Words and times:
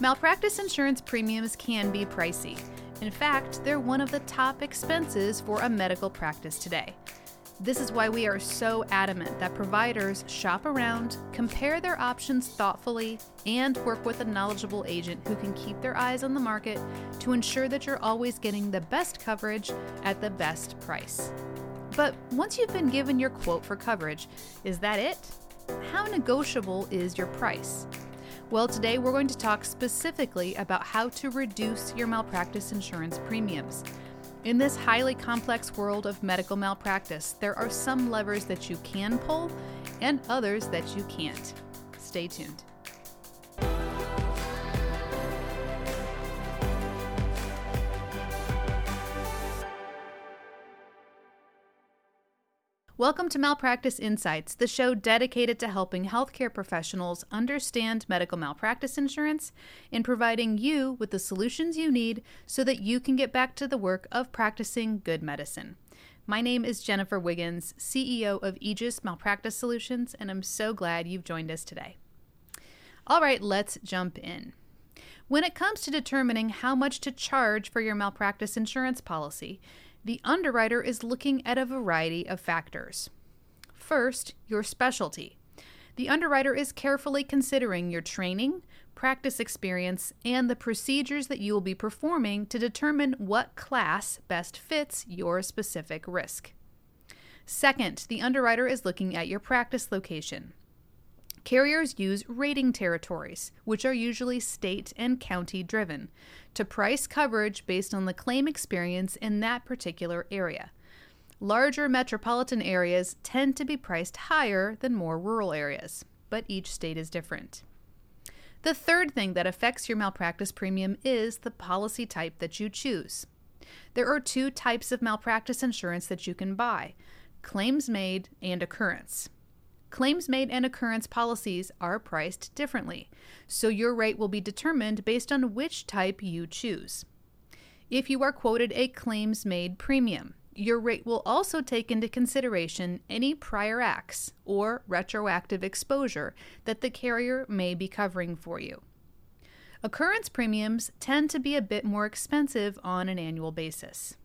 Malpractice 0.00 0.60
insurance 0.60 1.00
premiums 1.00 1.56
can 1.56 1.90
be 1.90 2.06
pricey. 2.06 2.56
In 3.00 3.10
fact, 3.10 3.64
they're 3.64 3.80
one 3.80 4.00
of 4.00 4.12
the 4.12 4.20
top 4.20 4.62
expenses 4.62 5.40
for 5.40 5.60
a 5.60 5.68
medical 5.68 6.08
practice 6.08 6.56
today. 6.56 6.94
This 7.58 7.80
is 7.80 7.90
why 7.90 8.08
we 8.08 8.28
are 8.28 8.38
so 8.38 8.84
adamant 8.92 9.36
that 9.40 9.56
providers 9.56 10.24
shop 10.28 10.66
around, 10.66 11.16
compare 11.32 11.80
their 11.80 12.00
options 12.00 12.46
thoughtfully, 12.46 13.18
and 13.44 13.76
work 13.78 14.04
with 14.04 14.20
a 14.20 14.24
knowledgeable 14.24 14.84
agent 14.86 15.26
who 15.26 15.34
can 15.34 15.52
keep 15.54 15.80
their 15.80 15.96
eyes 15.96 16.22
on 16.22 16.32
the 16.32 16.38
market 16.38 16.78
to 17.18 17.32
ensure 17.32 17.68
that 17.68 17.84
you're 17.84 17.98
always 17.98 18.38
getting 18.38 18.70
the 18.70 18.82
best 18.82 19.18
coverage 19.18 19.72
at 20.04 20.20
the 20.20 20.30
best 20.30 20.78
price. 20.78 21.32
But 21.96 22.14
once 22.30 22.56
you've 22.56 22.72
been 22.72 22.88
given 22.88 23.18
your 23.18 23.30
quote 23.30 23.64
for 23.64 23.74
coverage, 23.74 24.28
is 24.62 24.78
that 24.78 25.00
it? 25.00 25.18
How 25.90 26.04
negotiable 26.04 26.86
is 26.92 27.18
your 27.18 27.26
price? 27.26 27.88
Well, 28.50 28.66
today 28.66 28.96
we're 28.96 29.12
going 29.12 29.26
to 29.26 29.36
talk 29.36 29.62
specifically 29.62 30.54
about 30.54 30.82
how 30.82 31.10
to 31.10 31.28
reduce 31.28 31.94
your 31.94 32.06
malpractice 32.06 32.72
insurance 32.72 33.20
premiums. 33.26 33.84
In 34.44 34.56
this 34.56 34.74
highly 34.74 35.14
complex 35.14 35.76
world 35.76 36.06
of 36.06 36.22
medical 36.22 36.56
malpractice, 36.56 37.34
there 37.40 37.58
are 37.58 37.68
some 37.68 38.10
levers 38.10 38.46
that 38.46 38.70
you 38.70 38.78
can 38.84 39.18
pull 39.18 39.50
and 40.00 40.18
others 40.30 40.66
that 40.68 40.96
you 40.96 41.04
can't. 41.10 41.52
Stay 41.98 42.26
tuned. 42.26 42.62
Welcome 52.98 53.28
to 53.28 53.38
Malpractice 53.38 54.00
Insights, 54.00 54.56
the 54.56 54.66
show 54.66 54.92
dedicated 54.92 55.60
to 55.60 55.68
helping 55.68 56.06
healthcare 56.06 56.52
professionals 56.52 57.24
understand 57.30 58.04
medical 58.08 58.36
malpractice 58.36 58.98
insurance 58.98 59.52
and 59.92 60.04
providing 60.04 60.58
you 60.58 60.96
with 60.98 61.12
the 61.12 61.20
solutions 61.20 61.78
you 61.78 61.92
need 61.92 62.24
so 62.44 62.64
that 62.64 62.80
you 62.80 62.98
can 62.98 63.14
get 63.14 63.32
back 63.32 63.54
to 63.54 63.68
the 63.68 63.78
work 63.78 64.08
of 64.10 64.32
practicing 64.32 64.98
good 64.98 65.22
medicine. 65.22 65.76
My 66.26 66.40
name 66.40 66.64
is 66.64 66.82
Jennifer 66.82 67.20
Wiggins, 67.20 67.72
CEO 67.78 68.42
of 68.42 68.58
Aegis 68.60 69.04
Malpractice 69.04 69.54
Solutions, 69.54 70.16
and 70.18 70.28
I'm 70.28 70.42
so 70.42 70.72
glad 70.72 71.06
you've 71.06 71.22
joined 71.22 71.52
us 71.52 71.62
today. 71.62 71.98
All 73.06 73.20
right, 73.20 73.40
let's 73.40 73.78
jump 73.84 74.18
in. 74.18 74.54
When 75.28 75.44
it 75.44 75.54
comes 75.54 75.82
to 75.82 75.92
determining 75.92 76.48
how 76.48 76.74
much 76.74 77.00
to 77.02 77.12
charge 77.12 77.70
for 77.70 77.80
your 77.80 77.94
malpractice 77.94 78.56
insurance 78.56 79.00
policy, 79.00 79.60
the 80.04 80.20
underwriter 80.24 80.80
is 80.82 81.02
looking 81.02 81.44
at 81.46 81.58
a 81.58 81.64
variety 81.64 82.26
of 82.28 82.40
factors. 82.40 83.10
First, 83.74 84.34
your 84.46 84.62
specialty. 84.62 85.38
The 85.96 86.08
underwriter 86.08 86.54
is 86.54 86.72
carefully 86.72 87.24
considering 87.24 87.90
your 87.90 88.02
training, 88.02 88.62
practice 88.94 89.40
experience, 89.40 90.12
and 90.24 90.48
the 90.48 90.56
procedures 90.56 91.26
that 91.26 91.40
you 91.40 91.52
will 91.52 91.60
be 91.60 91.74
performing 91.74 92.46
to 92.46 92.58
determine 92.58 93.14
what 93.18 93.56
class 93.56 94.20
best 94.28 94.58
fits 94.58 95.04
your 95.08 95.42
specific 95.42 96.04
risk. 96.06 96.52
Second, 97.46 98.06
the 98.08 98.20
underwriter 98.20 98.66
is 98.66 98.84
looking 98.84 99.16
at 99.16 99.26
your 99.26 99.40
practice 99.40 99.90
location. 99.90 100.52
Carriers 101.48 101.94
use 101.96 102.28
rating 102.28 102.74
territories, 102.74 103.52
which 103.64 103.86
are 103.86 103.94
usually 103.94 104.38
state 104.38 104.92
and 104.98 105.18
county 105.18 105.62
driven, 105.62 106.10
to 106.52 106.62
price 106.62 107.06
coverage 107.06 107.64
based 107.64 107.94
on 107.94 108.04
the 108.04 108.12
claim 108.12 108.46
experience 108.46 109.16
in 109.16 109.40
that 109.40 109.64
particular 109.64 110.26
area. 110.30 110.72
Larger 111.40 111.88
metropolitan 111.88 112.60
areas 112.60 113.16
tend 113.22 113.56
to 113.56 113.64
be 113.64 113.78
priced 113.78 114.18
higher 114.18 114.76
than 114.80 114.94
more 114.94 115.18
rural 115.18 115.54
areas, 115.54 116.04
but 116.28 116.44
each 116.48 116.70
state 116.70 116.98
is 116.98 117.08
different. 117.08 117.62
The 118.60 118.74
third 118.74 119.14
thing 119.14 119.32
that 119.32 119.46
affects 119.46 119.88
your 119.88 119.96
malpractice 119.96 120.52
premium 120.52 120.98
is 121.02 121.38
the 121.38 121.50
policy 121.50 122.04
type 122.04 122.40
that 122.40 122.60
you 122.60 122.68
choose. 122.68 123.26
There 123.94 124.12
are 124.12 124.20
two 124.20 124.50
types 124.50 124.92
of 124.92 125.00
malpractice 125.00 125.62
insurance 125.62 126.08
that 126.08 126.26
you 126.26 126.34
can 126.34 126.56
buy 126.56 126.92
claims 127.40 127.88
made 127.88 128.28
and 128.42 128.62
occurrence. 128.62 129.30
Claims 129.90 130.28
made 130.28 130.50
and 130.50 130.66
occurrence 130.66 131.06
policies 131.06 131.70
are 131.80 131.98
priced 131.98 132.54
differently, 132.54 133.08
so 133.46 133.68
your 133.68 133.94
rate 133.94 134.18
will 134.18 134.28
be 134.28 134.40
determined 134.40 135.04
based 135.04 135.32
on 135.32 135.54
which 135.54 135.86
type 135.86 136.22
you 136.22 136.46
choose. 136.46 137.04
If 137.90 138.10
you 138.10 138.22
are 138.22 138.32
quoted 138.32 138.72
a 138.74 138.88
claims 138.88 139.46
made 139.46 139.78
premium, 139.78 140.34
your 140.54 140.78
rate 140.78 141.06
will 141.06 141.22
also 141.24 141.62
take 141.62 141.90
into 141.90 142.08
consideration 142.08 143.00
any 143.08 143.34
prior 143.34 143.80
acts 143.80 144.32
or 144.44 144.82
retroactive 144.86 145.64
exposure 145.64 146.34
that 146.64 146.80
the 146.80 146.90
carrier 146.90 147.46
may 147.48 147.74
be 147.74 147.88
covering 147.88 148.36
for 148.36 148.58
you. 148.58 148.82
Occurrence 149.82 150.28
premiums 150.28 150.90
tend 150.98 151.30
to 151.30 151.38
be 151.38 151.54
a 151.54 151.62
bit 151.62 151.84
more 151.84 152.04
expensive 152.04 152.78
on 152.82 153.08
an 153.08 153.18
annual 153.18 153.52
basis. 153.52 154.16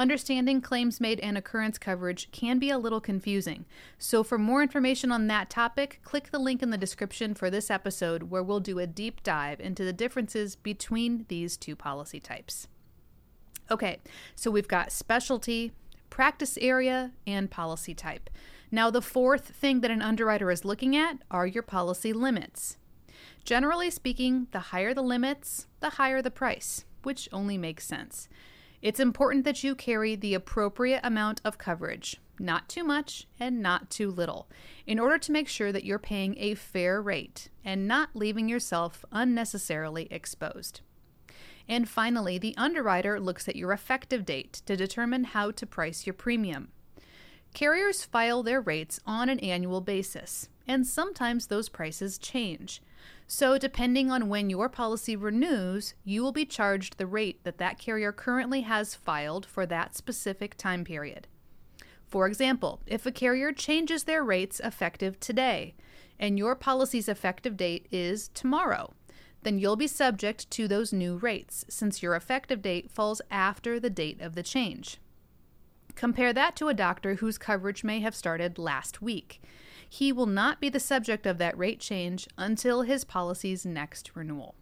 Understanding 0.00 0.62
claims 0.62 0.98
made 0.98 1.20
and 1.20 1.36
occurrence 1.36 1.76
coverage 1.76 2.30
can 2.32 2.58
be 2.58 2.70
a 2.70 2.78
little 2.78 3.02
confusing. 3.02 3.66
So, 3.98 4.22
for 4.22 4.38
more 4.38 4.62
information 4.62 5.12
on 5.12 5.26
that 5.26 5.50
topic, 5.50 6.00
click 6.04 6.30
the 6.30 6.38
link 6.38 6.62
in 6.62 6.70
the 6.70 6.78
description 6.78 7.34
for 7.34 7.50
this 7.50 7.70
episode 7.70 8.22
where 8.22 8.42
we'll 8.42 8.60
do 8.60 8.78
a 8.78 8.86
deep 8.86 9.22
dive 9.22 9.60
into 9.60 9.84
the 9.84 9.92
differences 9.92 10.56
between 10.56 11.26
these 11.28 11.58
two 11.58 11.76
policy 11.76 12.18
types. 12.18 12.66
Okay, 13.70 14.00
so 14.34 14.50
we've 14.50 14.66
got 14.66 14.90
specialty, 14.90 15.72
practice 16.08 16.56
area, 16.62 17.12
and 17.26 17.50
policy 17.50 17.92
type. 17.92 18.30
Now, 18.70 18.90
the 18.90 19.02
fourth 19.02 19.48
thing 19.48 19.82
that 19.82 19.90
an 19.90 20.00
underwriter 20.00 20.50
is 20.50 20.64
looking 20.64 20.96
at 20.96 21.18
are 21.30 21.46
your 21.46 21.62
policy 21.62 22.14
limits. 22.14 22.78
Generally 23.44 23.90
speaking, 23.90 24.46
the 24.52 24.60
higher 24.60 24.94
the 24.94 25.02
limits, 25.02 25.66
the 25.80 25.90
higher 25.90 26.22
the 26.22 26.30
price, 26.30 26.86
which 27.02 27.28
only 27.34 27.58
makes 27.58 27.86
sense. 27.86 28.30
It's 28.82 29.00
important 29.00 29.44
that 29.44 29.62
you 29.62 29.74
carry 29.74 30.16
the 30.16 30.34
appropriate 30.34 31.00
amount 31.04 31.42
of 31.44 31.58
coverage, 31.58 32.18
not 32.38 32.68
too 32.68 32.82
much 32.82 33.26
and 33.38 33.60
not 33.60 33.90
too 33.90 34.10
little, 34.10 34.48
in 34.86 34.98
order 34.98 35.18
to 35.18 35.32
make 35.32 35.48
sure 35.48 35.70
that 35.70 35.84
you're 35.84 35.98
paying 35.98 36.34
a 36.38 36.54
fair 36.54 37.02
rate 37.02 37.50
and 37.62 37.86
not 37.86 38.10
leaving 38.14 38.48
yourself 38.48 39.04
unnecessarily 39.12 40.08
exposed. 40.10 40.80
And 41.68 41.88
finally, 41.88 42.38
the 42.38 42.54
underwriter 42.56 43.20
looks 43.20 43.48
at 43.48 43.56
your 43.56 43.72
effective 43.72 44.24
date 44.24 44.62
to 44.64 44.76
determine 44.76 45.24
how 45.24 45.50
to 45.52 45.66
price 45.66 46.06
your 46.06 46.14
premium. 46.14 46.68
Carriers 47.52 48.04
file 48.04 48.42
their 48.42 48.60
rates 48.60 48.98
on 49.06 49.28
an 49.28 49.40
annual 49.40 49.80
basis, 49.80 50.48
and 50.66 50.86
sometimes 50.86 51.46
those 51.48 51.68
prices 51.68 52.16
change. 52.16 52.80
So, 53.26 53.58
depending 53.58 54.10
on 54.10 54.28
when 54.28 54.50
your 54.50 54.68
policy 54.68 55.14
renews, 55.14 55.94
you 56.04 56.22
will 56.22 56.32
be 56.32 56.44
charged 56.44 56.98
the 56.98 57.06
rate 57.06 57.44
that 57.44 57.58
that 57.58 57.78
carrier 57.78 58.10
currently 58.10 58.62
has 58.62 58.94
filed 58.94 59.46
for 59.46 59.66
that 59.66 59.96
specific 59.96 60.56
time 60.56 60.84
period. 60.84 61.28
For 62.08 62.26
example, 62.26 62.80
if 62.86 63.06
a 63.06 63.12
carrier 63.12 63.52
changes 63.52 64.02
their 64.02 64.24
rates 64.24 64.60
effective 64.60 65.20
today 65.20 65.74
and 66.18 66.36
your 66.36 66.56
policy's 66.56 67.08
effective 67.08 67.56
date 67.56 67.86
is 67.92 68.28
tomorrow, 68.28 68.94
then 69.42 69.58
you'll 69.58 69.76
be 69.76 69.86
subject 69.86 70.50
to 70.50 70.66
those 70.66 70.92
new 70.92 71.16
rates 71.16 71.64
since 71.68 72.02
your 72.02 72.16
effective 72.16 72.60
date 72.60 72.90
falls 72.90 73.22
after 73.30 73.78
the 73.78 73.90
date 73.90 74.20
of 74.20 74.34
the 74.34 74.42
change. 74.42 74.98
Compare 75.94 76.32
that 76.32 76.56
to 76.56 76.68
a 76.68 76.74
doctor 76.74 77.16
whose 77.16 77.38
coverage 77.38 77.84
may 77.84 78.00
have 78.00 78.14
started 78.14 78.58
last 78.58 79.00
week 79.00 79.40
he 79.92 80.12
will 80.12 80.26
not 80.26 80.60
be 80.60 80.68
the 80.68 80.78
subject 80.78 81.26
of 81.26 81.36
that 81.38 81.58
rate 81.58 81.80
change 81.80 82.28
until 82.38 82.82
his 82.82 83.04
policy's 83.04 83.66
next 83.66 84.12
renewal. 84.14 84.54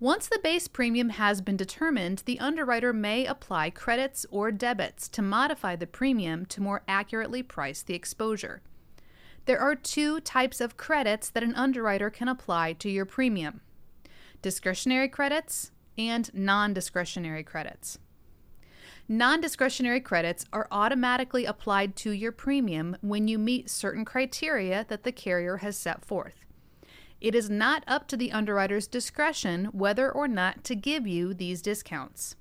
Once 0.00 0.26
the 0.26 0.40
base 0.42 0.66
premium 0.66 1.10
has 1.10 1.40
been 1.40 1.56
determined, 1.56 2.24
the 2.26 2.40
underwriter 2.40 2.92
may 2.92 3.24
apply 3.24 3.70
credits 3.70 4.26
or 4.28 4.50
debits 4.50 5.08
to 5.08 5.22
modify 5.22 5.76
the 5.76 5.86
premium 5.86 6.44
to 6.44 6.60
more 6.60 6.82
accurately 6.88 7.40
price 7.40 7.82
the 7.82 7.94
exposure. 7.94 8.62
There 9.44 9.60
are 9.60 9.76
two 9.76 10.18
types 10.18 10.60
of 10.60 10.76
credits 10.76 11.30
that 11.30 11.44
an 11.44 11.54
underwriter 11.54 12.10
can 12.10 12.26
apply 12.26 12.72
to 12.74 12.90
your 12.90 13.06
premium 13.06 13.60
discretionary 14.42 15.08
credits 15.08 15.70
and 15.96 16.34
non 16.34 16.74
discretionary 16.74 17.44
credits. 17.44 17.98
Non 19.08 19.40
discretionary 19.40 20.00
credits 20.00 20.44
are 20.52 20.68
automatically 20.70 21.44
applied 21.44 21.96
to 21.96 22.12
your 22.12 22.32
premium 22.32 22.96
when 23.00 23.28
you 23.28 23.38
meet 23.38 23.70
certain 23.70 24.04
criteria 24.04 24.86
that 24.88 25.02
the 25.02 25.12
carrier 25.12 25.58
has 25.58 25.76
set 25.76 26.04
forth. 26.04 26.44
It 27.20 27.34
is 27.34 27.50
not 27.50 27.84
up 27.86 28.08
to 28.08 28.16
the 28.16 28.32
underwriter's 28.32 28.86
discretion 28.86 29.66
whether 29.66 30.10
or 30.10 30.26
not 30.26 30.64
to 30.64 30.74
give 30.74 31.06
you 31.06 31.34
these 31.34 31.60
discounts. 31.60 32.36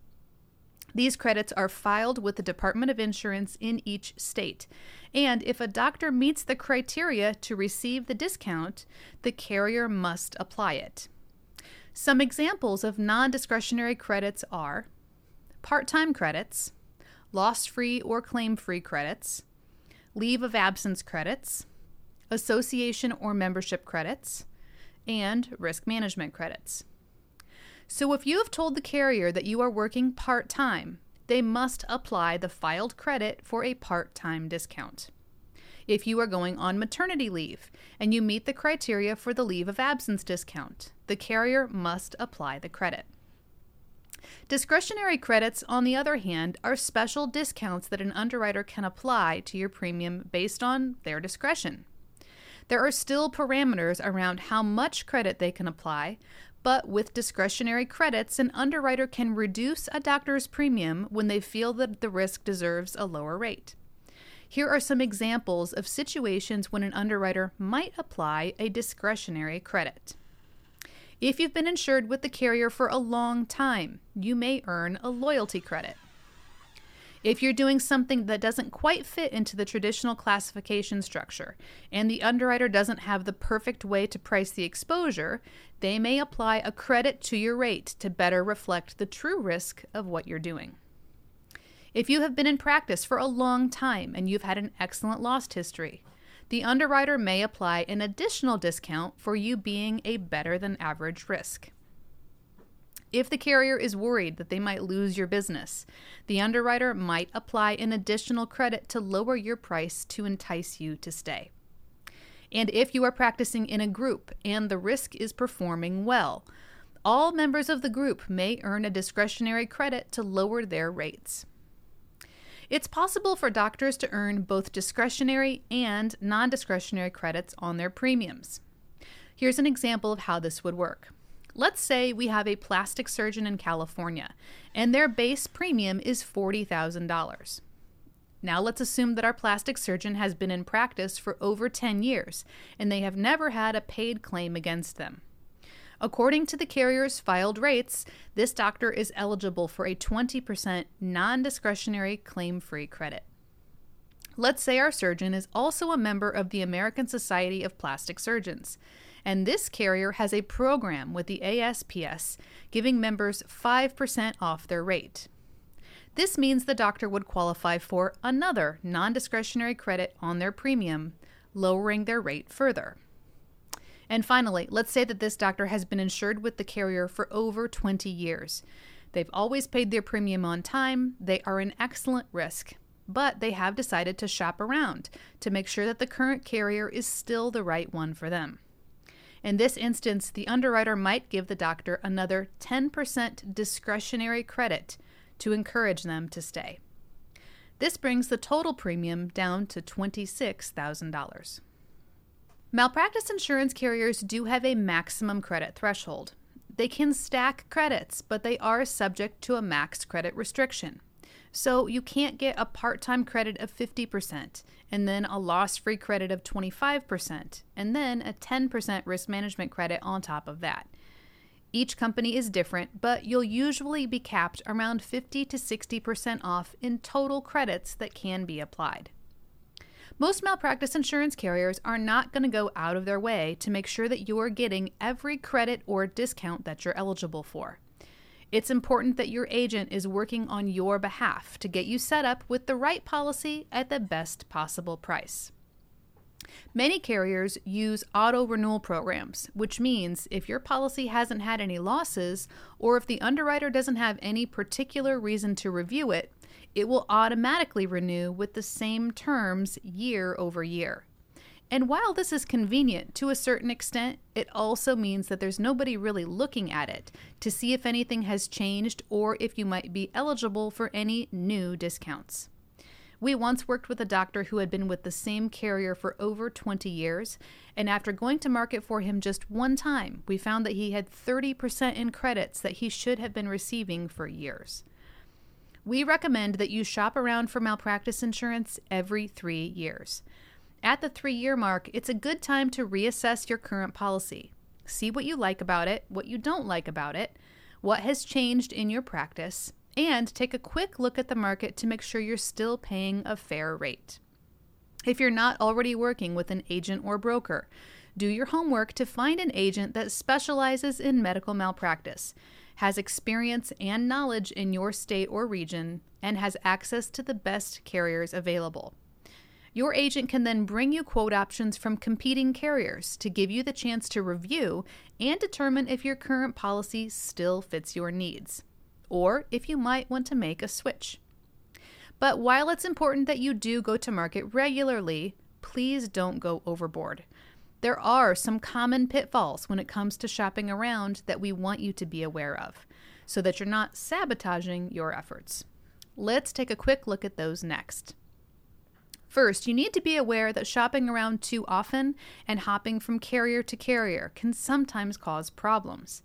These 0.96 1.18
credits 1.18 1.52
are 1.54 1.70
filed 1.70 2.22
with 2.22 2.36
the 2.36 2.44
Department 2.44 2.90
of 2.90 3.00
Insurance 3.00 3.58
in 3.60 3.82
each 3.86 4.14
state, 4.18 4.66
and 5.14 5.44
if 5.44 5.60
a 5.62 5.68
doctor 5.68 6.12
meets 6.12 6.44
the 6.44 6.56
criteria 6.56 7.36
to 7.36 7.56
receive 7.56 8.06
the 8.06 8.14
discount, 8.14 8.86
the 9.22 9.32
carrier 9.32 9.88
must 9.88 10.36
apply 10.40 10.74
it. 10.74 11.08
Some 11.94 12.22
examples 12.22 12.84
of 12.84 12.98
non 12.98 13.30
discretionary 13.30 13.96
credits 13.96 14.44
are 14.52 14.88
part 15.62 15.88
time 15.88 16.14
credits, 16.14 16.72
loss 17.32 17.66
free 17.66 18.02
or 18.02 18.22
claim 18.22 18.56
free 18.56 18.82
credits, 18.82 19.44
leave 20.16 20.42
of 20.42 20.56
absence 20.56 21.02
credits, 21.02 21.66
association 22.32 23.12
or 23.12 23.34
membership 23.34 23.86
credits, 23.86 24.46
and 25.08 25.56
risk 25.58 25.88
management 25.88 26.34
credits. 26.34 26.84
So 27.88 28.14
if 28.14 28.28
you 28.28 28.38
have 28.38 28.52
told 28.52 28.76
the 28.76 28.82
carrier 28.82 29.32
that 29.32 29.46
you 29.46 29.60
are 29.62 29.70
working 29.70 30.12
part 30.12 30.48
time, 30.48 31.00
they 31.28 31.42
must 31.42 31.86
apply 31.90 32.38
the 32.38 32.50
filed 32.50 32.98
credit 32.98 33.42
for 33.44 33.64
a 33.64 33.74
part 33.74 34.14
time 34.14 34.48
discount. 34.48 35.10
If 35.88 36.06
you 36.06 36.20
are 36.20 36.28
going 36.28 36.58
on 36.60 36.78
maternity 36.78 37.32
leave 37.32 37.72
and 38.00 38.14
you 38.14 38.22
meet 38.22 38.46
the 38.46 38.54
criteria 38.54 39.16
for 39.16 39.34
the 39.34 39.44
leave 39.44 39.68
of 39.68 39.80
absence 39.80 40.24
discount, 40.24 40.92
the 41.08 41.16
carrier 41.16 41.68
must 41.68 42.16
apply 42.20 42.60
the 42.60 42.70
credit. 42.70 43.06
Discretionary 44.48 45.18
credits, 45.18 45.64
on 45.68 45.84
the 45.84 45.96
other 45.96 46.18
hand, 46.18 46.58
are 46.64 46.76
special 46.76 47.28
discounts 47.28 47.88
that 47.88 48.02
an 48.02 48.12
underwriter 48.14 48.64
can 48.64 48.84
apply 48.84 49.42
to 49.46 49.58
your 49.58 49.70
premium 49.70 50.28
based 50.32 50.64
on 50.64 50.96
their 51.04 51.20
discretion. 51.20 51.86
There 52.68 52.86
are 52.86 52.92
still 52.92 53.32
parameters 53.32 54.00
around 54.04 54.42
how 54.42 54.62
much 54.62 55.06
credit 55.06 55.40
they 55.40 55.52
can 55.52 55.68
apply, 55.68 56.18
but 56.62 56.88
with 56.88 57.14
discretionary 57.14 57.86
credits, 57.86 58.38
an 58.38 58.52
underwriter 58.54 59.08
can 59.08 59.34
reduce 59.34 59.90
a 59.92 60.00
doctor's 60.00 60.48
premium 60.48 61.08
when 61.10 61.28
they 61.28 61.40
feel 61.40 61.74
that 61.74 62.02
the 62.02 62.10
risk 62.10 62.44
deserves 62.44 62.96
a 63.00 63.06
lower 63.06 63.38
rate. 63.38 63.76
Here 64.48 64.68
are 64.68 64.80
some 64.80 65.00
examples 65.00 65.74
of 65.74 65.88
situations 65.88 66.72
when 66.72 66.84
an 66.84 66.94
underwriter 66.94 67.54
might 67.58 67.94
apply 67.98 68.54
a 68.60 68.70
discretionary 68.70 69.60
credit. 69.60 70.16
If 71.22 71.38
you've 71.38 71.54
been 71.54 71.68
insured 71.68 72.08
with 72.08 72.22
the 72.22 72.30
carrier 72.30 72.70
for 72.70 72.88
a 72.88 72.98
long 72.98 73.46
time, 73.46 74.00
you 74.16 74.36
may 74.36 74.64
earn 74.68 74.98
a 75.04 75.10
loyalty 75.10 75.60
credit. 75.60 75.98
If 77.26 77.44
you're 77.44 77.52
doing 77.52 77.82
something 77.82 78.28
that 78.28 78.40
doesn't 78.40 78.72
quite 78.72 79.06
fit 79.06 79.34
into 79.34 79.58
the 79.58 79.66
traditional 79.66 80.16
classification 80.16 81.02
structure 81.02 81.58
and 81.92 82.10
the 82.10 82.24
underwriter 82.24 82.70
doesn't 82.70 83.02
have 83.02 83.26
the 83.26 83.34
perfect 83.34 83.84
way 83.84 84.08
to 84.08 84.18
price 84.18 84.52
the 84.52 84.64
exposure, 84.64 85.42
they 85.82 86.00
may 86.00 86.20
apply 86.20 86.58
a 86.60 86.72
credit 86.72 87.20
to 87.24 87.36
your 87.36 87.58
rate 87.58 87.88
to 88.00 88.10
better 88.10 88.42
reflect 88.42 88.98
the 88.98 89.06
true 89.06 89.42
risk 89.42 89.84
of 89.94 90.08
what 90.08 90.26
you're 90.26 90.40
doing. 90.40 90.78
If 91.94 92.10
you 92.10 92.22
have 92.22 92.34
been 92.36 92.48
in 92.48 92.58
practice 92.58 93.04
for 93.04 93.18
a 93.18 93.26
long 93.26 93.70
time 93.70 94.14
and 94.16 94.30
you've 94.30 94.44
had 94.44 94.58
an 94.58 94.72
excellent 94.80 95.20
loss 95.20 95.52
history, 95.52 96.02
the 96.50 96.64
underwriter 96.64 97.18
may 97.18 97.42
apply 97.42 97.86
an 97.88 98.02
additional 98.02 98.58
discount 98.58 99.14
for 99.18 99.36
you 99.36 99.56
being 99.56 100.02
a 100.04 100.18
better 100.18 100.58
than 100.58 100.78
average 100.80 101.30
risk. 101.30 101.72
If 103.12 103.30
the 103.30 103.38
carrier 103.38 103.78
is 103.78 103.96
worried 103.96 104.38
that 104.38 104.50
they 104.50 104.60
might 104.60 104.84
lose 104.84 105.18
your 105.18 105.26
business, 105.26 105.88
the 106.28 106.42
underwriter 106.42 106.94
might 106.94 107.30
apply 107.34 107.74
an 107.74 107.92
additional 107.92 108.46
credit 108.46 108.88
to 108.90 109.00
lower 109.00 109.36
your 109.36 109.56
price 109.56 110.06
to 110.06 110.26
entice 110.26 110.80
you 110.80 110.96
to 110.98 111.12
stay. 111.12 111.52
And 112.52 112.70
if 112.72 112.94
you 112.94 113.04
are 113.04 113.12
practicing 113.12 113.68
in 113.68 113.82
a 113.82 113.88
group 113.88 114.32
and 114.44 114.70
the 114.70 114.78
risk 114.78 115.16
is 115.16 115.34
performing 115.34 116.06
well, 116.06 116.46
all 117.06 117.32
members 117.32 117.70
of 117.70 117.82
the 117.82 117.90
group 117.90 118.30
may 118.30 118.60
earn 118.64 118.86
a 118.86 118.90
discretionary 118.90 119.66
credit 119.66 120.12
to 120.12 120.22
lower 120.22 120.66
their 120.66 120.92
rates. 120.92 121.46
It's 122.70 122.88
possible 122.88 123.36
for 123.36 123.50
doctors 123.50 123.98
to 123.98 124.10
earn 124.12 124.44
both 124.44 124.72
discretionary 124.72 125.64
and 125.72 126.16
non 126.22 126.50
discretionary 126.50 127.10
credits 127.10 127.56
on 127.58 127.78
their 127.78 127.90
premiums. 127.90 128.62
Here's 129.36 129.58
an 129.58 129.66
example 129.66 130.12
of 130.12 130.20
how 130.20 130.40
this 130.40 130.64
would 130.64 130.76
work. 130.76 131.12
Let's 131.56 131.82
say 131.82 132.14
we 132.14 132.28
have 132.28 132.48
a 132.48 132.56
plastic 132.56 133.10
surgeon 133.10 133.48
in 133.48 133.58
California 133.58 134.36
and 134.76 134.94
their 134.94 135.08
base 135.08 135.48
premium 135.48 136.00
is 136.02 136.24
$40,000. 136.24 137.62
Now 138.42 138.62
let's 138.62 138.80
assume 138.80 139.16
that 139.16 139.26
our 139.26 139.34
plastic 139.34 139.78
surgeon 139.78 140.16
has 140.16 140.36
been 140.36 140.52
in 140.52 140.64
practice 140.64 141.18
for 141.18 141.38
over 141.42 141.70
10 141.70 142.04
years 142.04 142.46
and 142.78 142.92
they 142.92 143.02
have 143.02 143.16
never 143.16 143.50
had 143.50 143.76
a 143.76 143.82
paid 143.82 144.22
claim 144.22 144.56
against 144.56 144.98
them. 144.98 145.22
According 146.02 146.46
to 146.48 146.58
the 146.58 146.66
carrier's 146.66 147.20
filed 147.20 147.58
rates, 147.58 148.06
this 148.36 148.54
doctor 148.54 148.92
is 148.92 149.12
eligible 149.16 149.68
for 149.68 149.86
a 149.86 149.96
20% 149.96 150.86
non 151.02 151.44
discretionary 151.44 152.18
claim 152.18 152.60
free 152.60 152.88
credit. 152.88 153.24
Let's 154.38 154.64
say 154.64 154.80
our 154.80 154.92
surgeon 154.92 155.34
is 155.34 155.50
also 155.54 155.92
a 155.92 155.98
member 155.98 156.30
of 156.30 156.50
the 156.50 156.62
American 156.62 157.08
Society 157.08 157.64
of 157.64 157.78
Plastic 157.78 158.20
Surgeons, 158.20 158.78
and 159.26 159.46
this 159.46 159.68
carrier 159.68 160.14
has 160.14 160.34
a 160.34 160.44
program 160.44 161.14
with 161.14 161.28
the 161.28 161.44
ASPS 161.44 162.38
giving 162.72 163.02
members 163.02 163.44
5% 163.50 164.36
off 164.40 164.68
their 164.68 164.84
rate. 164.84 165.28
This 166.16 166.38
means 166.38 166.64
the 166.64 166.74
doctor 166.74 167.10
would 167.10 167.26
qualify 167.26 167.78
for 167.78 168.14
another 168.24 168.80
non 168.82 169.12
discretionary 169.12 169.76
credit 169.76 170.16
on 170.22 170.40
their 170.40 170.54
premium, 170.54 171.14
lowering 171.54 172.06
their 172.06 172.22
rate 172.22 172.48
further. 172.48 172.96
And 174.10 174.26
finally, 174.26 174.68
let's 174.72 174.92
say 174.92 175.04
that 175.04 175.20
this 175.20 175.38
doctor 175.38 175.68
has 175.68 175.86
been 175.86 176.00
insured 176.00 176.42
with 176.42 176.58
the 176.58 176.64
carrier 176.64 177.08
for 177.08 177.32
over 177.32 177.68
20 177.68 178.10
years. 178.10 178.64
They've 179.12 179.30
always 179.32 179.68
paid 179.68 179.92
their 179.92 180.02
premium 180.02 180.44
on 180.44 180.64
time, 180.64 181.16
they 181.20 181.42
are 181.42 181.60
an 181.60 181.74
excellent 181.80 182.28
risk, 182.32 182.74
but 183.08 183.40
they 183.40 183.52
have 183.52 183.76
decided 183.76 184.18
to 184.18 184.28
shop 184.28 184.60
around 184.60 185.10
to 185.40 185.50
make 185.50 185.68
sure 185.68 185.86
that 185.86 186.00
the 186.00 186.08
current 186.08 186.46
carrier 186.46 186.90
is 186.90 187.08
still 187.08 187.50
the 187.52 187.64
right 187.64 187.92
one 187.94 188.14
for 188.14 188.30
them. 188.30 188.60
In 189.44 189.58
this 189.58 189.78
instance, 189.78 190.30
the 190.30 190.48
underwriter 190.48 190.96
might 190.96 191.30
give 191.30 191.48
the 191.48 191.56
doctor 191.56 192.00
another 192.04 192.50
10% 192.60 193.54
discretionary 193.56 194.44
credit 194.44 194.98
to 195.40 195.54
encourage 195.54 196.04
them 196.04 196.28
to 196.30 196.42
stay. 196.42 196.80
This 197.80 197.96
brings 197.96 198.28
the 198.28 198.38
total 198.38 198.74
premium 198.74 199.30
down 199.30 199.66
to 199.68 199.82
$26,000. 199.82 201.62
Malpractice 202.72 203.32
insurance 203.32 203.74
carriers 203.74 204.20
do 204.20 204.46
have 204.46 204.64
a 204.64 204.76
maximum 204.76 205.42
credit 205.42 205.74
threshold. 205.74 206.34
They 206.76 206.88
can 206.88 207.16
stack 207.16 207.66
credits, 207.72 208.22
but 208.22 208.44
they 208.44 208.60
are 208.60 208.86
subject 208.86 209.42
to 209.44 209.56
a 209.56 209.62
max 209.62 210.06
credit 210.06 210.36
restriction. 210.36 211.02
So 211.52 211.88
you 211.88 212.04
can't 212.04 212.38
get 212.38 212.54
a 212.60 212.66
part 212.66 213.02
time 213.02 213.26
credit 213.26 213.58
of 213.60 213.76
50%, 213.76 214.64
and 214.92 215.08
then 215.08 215.26
a 215.26 215.40
loss 215.40 215.78
free 215.78 215.98
credit 215.98 216.32
of 216.32 216.44
25%, 216.44 217.64
and 217.76 217.96
then 217.96 218.22
a 218.22 218.34
10% 218.34 219.02
risk 219.06 219.28
management 219.28 219.72
credit 219.72 220.00
on 220.04 220.22
top 220.22 220.48
of 220.48 220.60
that. 220.60 220.88
Each 221.74 221.98
company 221.98 222.36
is 222.36 222.52
different, 222.52 223.02
but 223.02 223.26
you'll 223.26 223.44
usually 223.44 224.06
be 224.06 224.20
capped 224.20 224.62
around 224.68 225.02
50 225.02 225.44
to 225.46 225.58
60% 225.58 226.40
off 226.44 226.76
in 226.82 227.00
total 227.00 227.42
credits 227.42 227.96
that 227.96 228.14
can 228.14 228.46
be 228.46 228.60
applied. 228.60 229.10
Most 230.22 230.44
malpractice 230.44 230.96
insurance 230.96 231.34
carriers 231.34 231.80
are 231.86 231.98
not 231.98 232.34
going 232.34 232.44
to 232.44 232.50
go 232.50 232.72
out 232.76 232.98
of 232.98 233.06
their 233.06 233.22
way 233.22 233.56
to 233.62 233.72
make 233.72 233.88
sure 233.88 234.10
that 234.10 234.28
you 234.28 234.38
are 234.40 234.50
getting 234.50 234.92
every 235.00 235.38
credit 235.38 235.82
or 235.88 236.06
discount 236.08 236.66
that 236.66 236.84
you're 236.84 236.98
eligible 236.98 237.42
for. 237.42 237.80
It's 238.52 238.70
important 238.70 239.16
that 239.16 239.30
your 239.30 239.48
agent 239.50 239.94
is 239.94 240.10
working 240.10 240.46
on 240.50 240.68
your 240.68 241.00
behalf 241.00 241.58
to 241.60 241.70
get 241.70 241.86
you 241.86 241.98
set 241.98 242.26
up 242.26 242.44
with 242.50 242.68
the 242.68 242.76
right 242.76 243.06
policy 243.06 243.68
at 243.72 243.90
the 243.90 244.02
best 244.02 244.50
possible 244.50 244.98
price. 244.98 245.54
Many 246.74 247.00
carriers 247.00 247.58
use 247.64 248.04
auto 248.14 248.46
renewal 248.46 248.82
programs, 248.82 249.50
which 249.54 249.80
means 249.80 250.28
if 250.30 250.50
your 250.50 250.60
policy 250.60 251.08
hasn't 251.08 251.44
had 251.44 251.62
any 251.62 251.80
losses 251.80 252.50
or 252.78 252.98
if 252.98 253.06
the 253.06 253.22
underwriter 253.22 253.70
doesn't 253.70 253.96
have 253.96 254.20
any 254.22 254.46
particular 254.46 255.18
reason 255.18 255.56
to 255.56 255.72
review 255.72 256.12
it, 256.12 256.34
it 256.76 256.88
will 256.88 257.06
automatically 257.10 257.86
renew 257.86 258.32
with 258.32 258.54
the 258.54 258.62
same 258.62 259.12
terms 259.12 259.78
year 259.84 260.36
over 260.38 260.64
year. 260.64 261.06
And 261.72 261.88
while 261.88 262.14
this 262.14 262.34
is 262.34 262.46
convenient 262.46 263.14
to 263.16 263.30
a 263.30 263.36
certain 263.36 263.70
extent, 263.70 264.18
it 264.34 264.48
also 264.54 264.96
means 264.96 265.28
that 265.28 265.40
there's 265.40 265.60
nobody 265.60 265.96
really 265.96 266.26
looking 266.26 266.72
at 266.72 266.90
it 266.90 267.12
to 267.42 267.52
see 267.52 267.74
if 267.74 267.86
anything 267.86 268.24
has 268.24 268.48
changed 268.48 269.04
or 269.10 269.38
if 269.40 269.58
you 269.58 269.66
might 269.66 269.94
be 269.94 270.10
eligible 270.16 270.72
for 270.72 270.90
any 270.94 271.28
new 271.32 271.78
discounts. 271.78 272.50
We 273.22 273.36
once 273.36 273.68
worked 273.68 273.90
with 273.90 274.00
a 274.00 274.06
doctor 274.06 274.44
who 274.44 274.58
had 274.58 274.72
been 274.72 274.88
with 274.88 275.04
the 275.04 275.12
same 275.12 275.50
carrier 275.50 275.94
for 275.94 276.16
over 276.20 276.50
20 276.50 276.90
years, 276.90 277.38
and 277.76 277.90
after 277.90 278.14
going 278.14 278.40
to 278.40 278.50
market 278.50 278.84
for 278.84 279.02
him 279.02 279.20
just 279.20 279.52
one 279.52 279.76
time, 279.76 280.24
we 280.26 280.38
found 280.38 280.66
that 280.66 280.74
he 280.74 280.92
had 280.92 281.12
30% 281.12 281.96
in 281.96 282.12
credits 282.12 282.62
that 282.62 282.74
he 282.74 282.88
should 282.88 283.20
have 283.20 283.34
been 283.34 283.50
receiving 283.50 284.08
for 284.08 284.26
years. 284.26 284.86
We 285.86 286.04
recommend 286.04 286.56
that 286.56 286.70
you 286.70 286.84
shop 286.84 287.16
around 287.16 287.50
for 287.50 287.60
malpractice 287.60 288.22
insurance 288.22 288.80
every 288.92 289.28
three 289.28 289.66
years. 289.66 290.24
At 290.84 291.02
the 291.02 291.10
three 291.10 291.34
year 291.34 291.56
mark, 291.56 291.90
it's 291.94 292.10
a 292.10 292.14
good 292.14 292.42
time 292.42 292.70
to 292.72 292.88
reassess 292.88 293.50
your 293.50 293.58
current 293.58 293.94
policy. 293.94 294.52
See 294.86 295.12
what 295.12 295.26
you 295.26 295.36
like 295.36 295.62
about 295.62 295.88
it, 295.88 296.06
what 296.10 296.26
you 296.26 296.38
don't 296.38 296.66
like 296.66 296.88
about 296.88 297.16
it, 297.16 297.38
what 297.82 298.02
has 298.02 298.26
changed 298.26 298.74
in 298.74 298.90
your 298.90 299.02
practice, 299.02 299.74
and 299.96 300.34
take 300.34 300.54
a 300.54 300.60
quick 300.60 301.00
look 301.00 301.18
at 301.18 301.28
the 301.28 301.36
market 301.36 301.76
to 301.78 301.88
make 301.88 302.02
sure 302.02 302.22
you're 302.22 302.38
still 302.38 302.78
paying 302.78 303.22
a 303.26 303.36
fair 303.36 303.76
rate. 303.76 304.20
If 305.06 305.20
you're 305.20 305.32
not 305.32 305.60
already 305.62 305.96
working 305.96 306.36
with 306.36 306.52
an 306.52 306.64
agent 306.70 307.04
or 307.06 307.18
broker, 307.18 307.68
do 308.18 308.28
your 308.28 308.48
homework 308.48 308.94
to 308.94 309.06
find 309.06 309.40
an 309.40 309.52
agent 309.54 309.94
that 309.94 310.12
specializes 310.12 311.00
in 311.00 311.22
medical 311.22 311.54
malpractice 311.54 312.34
has 312.80 312.98
experience 312.98 313.74
and 313.82 314.08
knowledge 314.08 314.52
in 314.54 314.72
your 314.72 314.94
state 314.94 315.28
or 315.30 315.46
region, 315.46 316.00
and 316.22 316.38
has 316.38 316.56
access 316.64 317.10
to 317.10 317.22
the 317.22 317.34
best 317.34 317.84
carriers 317.84 318.34
available. 318.34 318.94
Your 319.74 319.94
agent 319.94 320.30
can 320.30 320.46
then 320.46 320.64
bring 320.64 320.94
you 320.94 321.04
quote 321.04 321.34
options 321.34 321.76
from 321.76 321.98
competing 321.98 322.54
carriers 322.54 323.18
to 323.18 323.30
give 323.30 323.52
you 323.52 323.64
the 323.64 323.74
chance 323.74 324.08
to 324.10 324.24
review 324.24 324.86
and 325.20 325.38
determine 325.42 325.90
if 325.90 326.06
your 326.06 326.16
current 326.16 326.56
policy 326.56 327.10
still 327.10 327.62
fits 327.62 327.98
your 327.98 328.12
needs, 328.12 328.64
or 329.10 329.44
if 329.52 329.68
you 329.68 329.78
might 329.78 330.10
want 330.10 330.26
to 330.28 330.36
make 330.36 330.64
a 330.64 330.70
switch. 330.70 331.20
But 332.18 332.40
while 332.40 332.70
it's 332.70 332.86
important 332.86 333.28
that 333.28 333.40
you 333.40 333.54
do 333.54 333.82
go 333.82 333.98
to 333.98 334.10
market 334.10 334.46
regularly, 334.54 335.36
please 335.62 336.08
don't 336.08 336.40
go 336.40 336.62
overboard. 336.66 337.26
There 337.82 338.00
are 338.00 338.36
some 338.36 338.60
common 338.60 339.08
pitfalls 339.08 339.70
when 339.70 339.80
it 339.80 339.88
comes 339.88 340.18
to 340.18 340.28
shopping 340.28 340.70
around 340.70 341.24
that 341.28 341.40
we 341.40 341.52
want 341.52 341.80
you 341.80 341.94
to 341.94 342.06
be 342.06 342.24
aware 342.24 342.60
of 342.60 342.86
so 343.26 343.42
that 343.42 343.60
you're 343.60 343.68
not 343.68 343.96
sabotaging 343.96 344.92
your 344.92 345.16
efforts. 345.16 345.64
Let's 346.18 346.52
take 346.52 346.70
a 346.70 346.76
quick 346.76 347.08
look 347.08 347.24
at 347.24 347.38
those 347.38 347.64
next. 347.64 348.16
First, 349.30 349.68
you 349.68 349.74
need 349.74 349.94
to 349.94 350.02
be 350.02 350.18
aware 350.18 350.52
that 350.52 350.68
shopping 350.68 351.08
around 351.08 351.42
too 351.42 351.64
often 351.68 352.16
and 352.48 352.62
hopping 352.62 353.00
from 353.00 353.20
carrier 353.20 353.62
to 353.64 353.78
carrier 353.78 354.32
can 354.36 354.52
sometimes 354.52 355.16
cause 355.16 355.52
problems. 355.52 356.24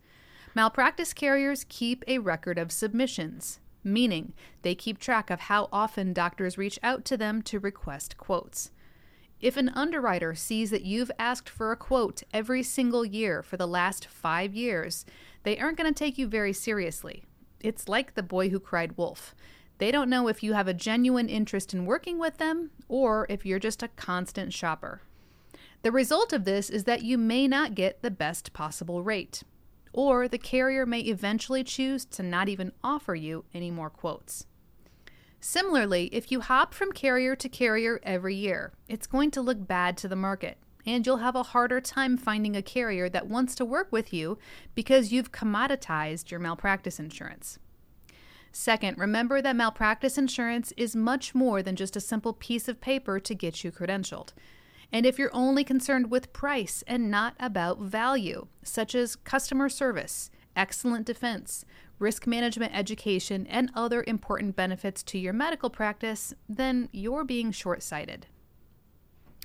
Malpractice 0.55 1.13
carriers 1.13 1.67
keep 1.69 2.03
a 2.09 2.19
record 2.19 2.59
of 2.59 2.73
submissions, 2.73 3.61
meaning 3.85 4.33
they 4.63 4.75
keep 4.75 4.99
track 4.99 5.29
of 5.29 5.41
how 5.41 5.69
often 5.71 6.15
doctors 6.15 6.57
reach 6.57 6.79
out 6.83 7.05
to 7.05 7.17
them 7.17 7.43
to 7.43 7.61
request 7.61 8.17
quotes. 8.17 8.71
If 9.45 9.59
an 9.59 9.69
underwriter 9.75 10.35
sees 10.35 10.71
that 10.71 10.87
you've 10.87 11.11
asked 11.19 11.51
for 11.51 11.71
a 11.71 11.77
quote 11.77 12.23
every 12.33 12.63
single 12.63 13.05
year 13.05 13.43
for 13.43 13.59
the 13.59 13.67
last 13.67 14.07
five 14.07 14.55
years, 14.55 15.05
they 15.43 15.59
aren't 15.59 15.77
going 15.77 15.93
to 15.93 15.99
take 15.99 16.17
you 16.17 16.27
very 16.27 16.55
seriously. 16.55 17.27
It's 17.61 17.87
like 17.87 18.15
the 18.15 18.23
boy 18.23 18.49
who 18.49 18.59
cried 18.59 18.97
wolf. 18.97 19.35
They 19.77 19.91
don't 19.91 20.09
know 20.09 20.29
if 20.29 20.43
you 20.43 20.55
have 20.55 20.67
a 20.67 20.73
genuine 20.73 21.29
interest 21.29 21.75
in 21.75 21.85
working 21.85 22.19
with 22.19 22.39
them 22.39 22.71
or 22.89 23.27
if 23.29 23.45
you're 23.45 23.59
just 23.59 23.83
a 23.83 23.89
constant 23.89 24.55
shopper. 24.55 25.03
The 25.83 25.93
result 25.93 26.33
of 26.33 26.47
this 26.47 26.71
is 26.71 26.85
that 26.85 27.03
you 27.03 27.19
may 27.19 27.47
not 27.47 27.75
get 27.75 28.01
the 28.01 28.11
best 28.11 28.55
possible 28.55 29.03
rate, 29.03 29.43
or 29.93 30.27
the 30.27 30.39
carrier 30.39 30.87
may 30.87 31.01
eventually 31.01 31.65
choose 31.65 32.07
to 32.07 32.23
not 32.23 32.49
even 32.49 32.73
offer 32.83 33.15
you 33.15 33.45
any 33.53 33.71
more 33.71 33.91
quotes. 33.91 34.47
Similarly, 35.47 36.09
if 36.11 36.33
you 36.33 36.41
hop 36.41 36.73
from 36.73 36.91
carrier 36.91 37.37
to 37.37 37.51
carrier 37.51 38.01
every 38.03 38.35
year, 38.35 38.73
it's 38.89 39.07
going 39.07 39.31
to 39.33 39.43
look 39.43 39.67
bad 39.67 39.99
to 39.99 40.09
the 40.09 40.17
market, 40.17 40.57
and 40.87 41.05
you'll 41.05 41.19
have 41.19 41.37
a 41.37 41.43
harder 41.43 41.83
time 41.83 42.17
finding 42.17 42.57
a 42.57 42.63
carrier 42.63 43.11
that 43.11 43.27
wants 43.27 43.55
to 43.57 43.65
work 43.67 43.93
with 43.93 44.11
you 44.11 44.39
because 44.75 45.13
you've 45.13 45.33
commoditized 45.33 46.31
your 46.31 46.41
malpractice 46.41 46.99
insurance. 46.99 47.59
Second, 48.53 48.97
remember 48.97 49.43
that 49.43 49.55
malpractice 49.55 50.17
insurance 50.17 50.73
is 50.79 50.97
much 50.97 51.35
more 51.35 51.63
than 51.63 51.77
just 51.77 51.95
a 51.95 52.01
simple 52.01 52.33
piece 52.33 52.67
of 52.67 52.81
paper 52.81 53.21
to 53.21 53.35
get 53.35 53.63
you 53.63 53.71
credentialed. 53.71 54.31
And 54.91 55.05
if 55.05 55.19
you're 55.19 55.35
only 55.37 55.63
concerned 55.63 56.11
with 56.11 56.33
price 56.33 56.83
and 56.87 57.11
not 57.11 57.35
about 57.39 57.81
value, 57.81 58.47
such 58.63 58.95
as 58.95 59.15
customer 59.15 59.69
service, 59.69 60.31
excellent 60.57 61.07
defense, 61.07 61.65
risk 61.99 62.27
management 62.27 62.75
education, 62.75 63.47
and 63.49 63.71
other 63.75 64.05
important 64.07 64.57
benefits 64.57 65.03
to 65.05 65.19
your 65.19 65.33
medical 65.33 65.71
practice, 65.71 66.35
then 66.49 66.89
you're 66.93 67.25
being 67.25 67.53
short 67.53 67.83
sighted. 67.83 68.27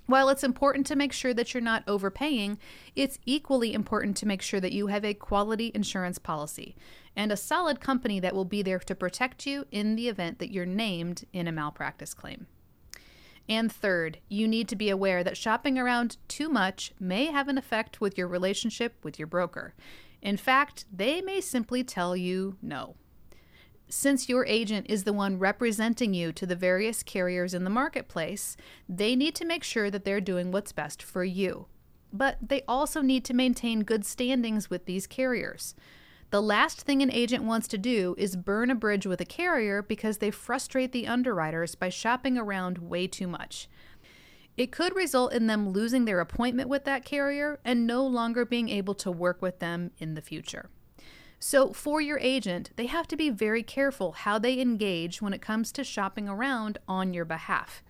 While 0.09 0.29
it's 0.29 0.43
important 0.43 0.87
to 0.87 0.95
make 0.95 1.13
sure 1.13 1.35
that 1.35 1.53
you're 1.53 1.61
not 1.61 1.83
overpaying, 1.87 2.57
it's 2.95 3.19
equally 3.27 3.75
important 3.75 4.17
to 4.17 4.25
make 4.25 4.41
sure 4.41 4.59
that 4.59 4.71
you 4.71 4.87
have 4.87 5.05
a 5.05 5.13
quality 5.13 5.71
insurance 5.75 6.17
policy 6.17 6.75
and 7.15 7.31
a 7.31 7.37
solid 7.37 7.79
company 7.79 8.19
that 8.19 8.33
will 8.33 8.43
be 8.43 8.63
there 8.63 8.79
to 8.79 8.95
protect 8.95 9.45
you 9.45 9.65
in 9.69 9.95
the 9.95 10.07
event 10.07 10.39
that 10.39 10.51
you're 10.51 10.65
named 10.65 11.25
in 11.31 11.47
a 11.47 11.51
malpractice 11.51 12.15
claim. 12.15 12.47
And 13.47 13.71
third, 13.71 14.17
you 14.29 14.47
need 14.47 14.67
to 14.69 14.75
be 14.75 14.89
aware 14.89 15.23
that 15.23 15.37
shopping 15.37 15.77
around 15.77 16.17
too 16.27 16.49
much 16.49 16.91
may 16.99 17.25
have 17.25 17.47
an 17.47 17.59
effect 17.59 18.01
with 18.01 18.17
your 18.17 18.27
relationship 18.27 18.95
with 19.03 19.19
your 19.19 19.27
broker. 19.27 19.75
In 20.21 20.37
fact, 20.37 20.85
they 20.91 21.21
may 21.21 21.41
simply 21.41 21.83
tell 21.83 22.15
you 22.15 22.57
no 22.61 22.95
since 23.89 24.29
your 24.29 24.45
agent 24.45 24.85
is 24.87 25.03
the 25.03 25.13
one 25.13 25.39
representing 25.39 26.13
you 26.13 26.31
to 26.31 26.45
the 26.45 26.55
various 26.55 27.01
carriers 27.01 27.53
in 27.53 27.63
the 27.63 27.69
marketplace, 27.69 28.55
they 28.87 29.15
need 29.15 29.35
to 29.35 29.45
make 29.45 29.63
sure 29.63 29.89
that 29.89 30.05
they're 30.05 30.21
doing 30.21 30.51
what's 30.51 30.71
best 30.71 31.01
for 31.01 31.23
you. 31.23 31.65
But 32.13 32.37
they 32.41 32.63
also 32.67 33.01
need 33.01 33.25
to 33.25 33.33
maintain 33.33 33.81
good 33.81 34.05
standings 34.05 34.69
with 34.69 34.85
these 34.85 35.07
carriers. 35.07 35.75
The 36.29 36.41
last 36.41 36.81
thing 36.81 37.01
an 37.01 37.11
agent 37.11 37.43
wants 37.43 37.67
to 37.69 37.77
do 37.77 38.13
is 38.17 38.35
burn 38.35 38.69
a 38.69 38.75
bridge 38.75 39.07
with 39.07 39.19
a 39.19 39.25
carrier 39.25 39.81
because 39.81 40.19
they 40.19 40.29
frustrate 40.29 40.91
the 40.91 41.07
underwriters 41.07 41.73
by 41.73 41.89
shopping 41.89 42.37
around 42.37 42.77
way 42.77 43.07
too 43.07 43.27
much. 43.27 43.67
It 44.59 44.73
could 44.73 44.93
result 44.93 45.31
in 45.31 45.47
them 45.47 45.69
losing 45.69 46.03
their 46.03 46.19
appointment 46.19 46.67
with 46.67 46.83
that 46.83 47.05
carrier 47.05 47.61
and 47.63 47.87
no 47.87 48.05
longer 48.05 48.43
being 48.43 48.67
able 48.67 48.93
to 48.95 49.09
work 49.09 49.41
with 49.41 49.59
them 49.59 49.91
in 49.99 50.15
the 50.15 50.21
future. 50.21 50.69
So, 51.39 51.71
for 51.71 52.01
your 52.01 52.19
agent, 52.19 52.71
they 52.75 52.87
have 52.87 53.07
to 53.07 53.15
be 53.15 53.29
very 53.29 53.63
careful 53.63 54.11
how 54.11 54.37
they 54.37 54.59
engage 54.59 55.21
when 55.21 55.31
it 55.31 55.41
comes 55.41 55.71
to 55.71 55.85
shopping 55.85 56.27
around 56.27 56.77
on 56.89 57.13
your 57.13 57.23
behalf. 57.23 57.81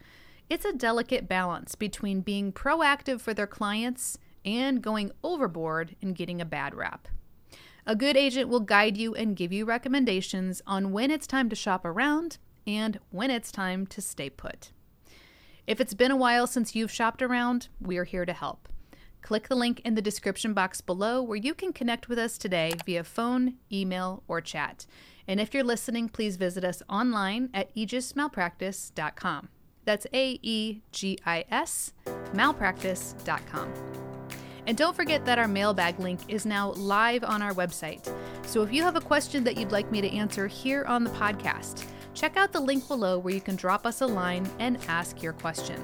It's 0.47 0.63
a 0.63 0.71
delicate 0.71 1.27
balance 1.27 1.73
between 1.73 2.21
being 2.21 2.53
proactive 2.53 3.19
for 3.19 3.33
their 3.33 3.47
clients 3.47 4.19
and 4.45 4.79
going 4.79 5.11
overboard 5.23 5.95
and 6.03 6.15
getting 6.15 6.39
a 6.39 6.45
bad 6.45 6.75
rap. 6.75 7.07
A 7.87 7.95
good 7.95 8.15
agent 8.15 8.47
will 8.47 8.59
guide 8.59 8.95
you 8.95 9.15
and 9.15 9.35
give 9.35 9.51
you 9.51 9.65
recommendations 9.65 10.61
on 10.67 10.91
when 10.91 11.09
it's 11.09 11.25
time 11.25 11.49
to 11.49 11.55
shop 11.55 11.83
around 11.83 12.37
and 12.67 12.99
when 13.09 13.31
it's 13.31 13.51
time 13.51 13.87
to 13.87 14.03
stay 14.03 14.29
put. 14.29 14.71
If 15.69 15.79
it's 15.79 15.93
been 15.93 16.09
a 16.09 16.15
while 16.15 16.47
since 16.47 16.73
you've 16.73 16.89
shopped 16.89 17.21
around, 17.21 17.67
we're 17.79 18.05
here 18.05 18.25
to 18.25 18.33
help. 18.33 18.67
Click 19.21 19.49
the 19.49 19.55
link 19.55 19.81
in 19.85 19.93
the 19.93 20.01
description 20.01 20.55
box 20.55 20.81
below 20.81 21.21
where 21.21 21.37
you 21.37 21.53
can 21.53 21.73
connect 21.73 22.09
with 22.09 22.17
us 22.17 22.39
today 22.39 22.73
via 22.87 23.03
phone, 23.03 23.53
email, 23.71 24.23
or 24.27 24.41
chat. 24.41 24.87
And 25.27 25.39
if 25.39 25.53
you're 25.53 25.63
listening, 25.63 26.09
please 26.09 26.37
visit 26.37 26.63
us 26.63 26.81
online 26.89 27.51
at 27.53 27.71
aegismalpractice.com. 27.75 29.49
That's 29.85 30.07
A 30.11 30.39
E 30.41 30.81
G 30.91 31.19
I 31.23 31.45
S 31.51 31.93
malpractice.com. 32.33 33.71
And 34.65 34.75
don't 34.75 34.95
forget 34.95 35.23
that 35.25 35.37
our 35.37 35.47
mailbag 35.47 35.99
link 35.99 36.19
is 36.27 36.47
now 36.47 36.71
live 36.71 37.23
on 37.23 37.43
our 37.43 37.53
website. 37.53 38.11
So 38.47 38.63
if 38.63 38.73
you 38.73 38.81
have 38.81 38.95
a 38.95 39.01
question 39.01 39.43
that 39.43 39.55
you'd 39.55 39.71
like 39.71 39.91
me 39.91 40.01
to 40.01 40.09
answer 40.09 40.47
here 40.47 40.83
on 40.85 41.03
the 41.03 41.11
podcast, 41.11 41.85
check 42.19 42.35
out 42.35 42.51
the 42.51 42.59
link 42.59 42.85
below 42.89 43.17
where 43.17 43.33
you 43.33 43.39
can 43.39 43.55
drop 43.55 43.85
us 43.85 44.01
a 44.01 44.07
line 44.07 44.45
and 44.59 44.77
ask 44.89 45.23
your 45.23 45.31
question 45.31 45.81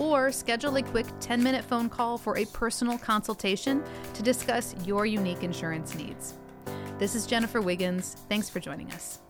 or 0.00 0.32
schedule 0.32 0.76
a 0.76 0.82
quick 0.82 1.06
10 1.20 1.40
minute 1.40 1.64
phone 1.64 1.88
call 1.88 2.18
for 2.18 2.36
a 2.36 2.44
personal 2.46 2.98
consultation 2.98 3.82
to 4.14 4.22
discuss 4.22 4.74
your 4.84 5.06
unique 5.06 5.44
insurance 5.44 5.94
needs. 5.94 6.34
This 6.98 7.14
is 7.14 7.26
Jennifer 7.26 7.60
Wiggins. 7.60 8.16
Thanks 8.28 8.50
for 8.50 8.58
joining 8.58 8.90
us. 8.90 9.20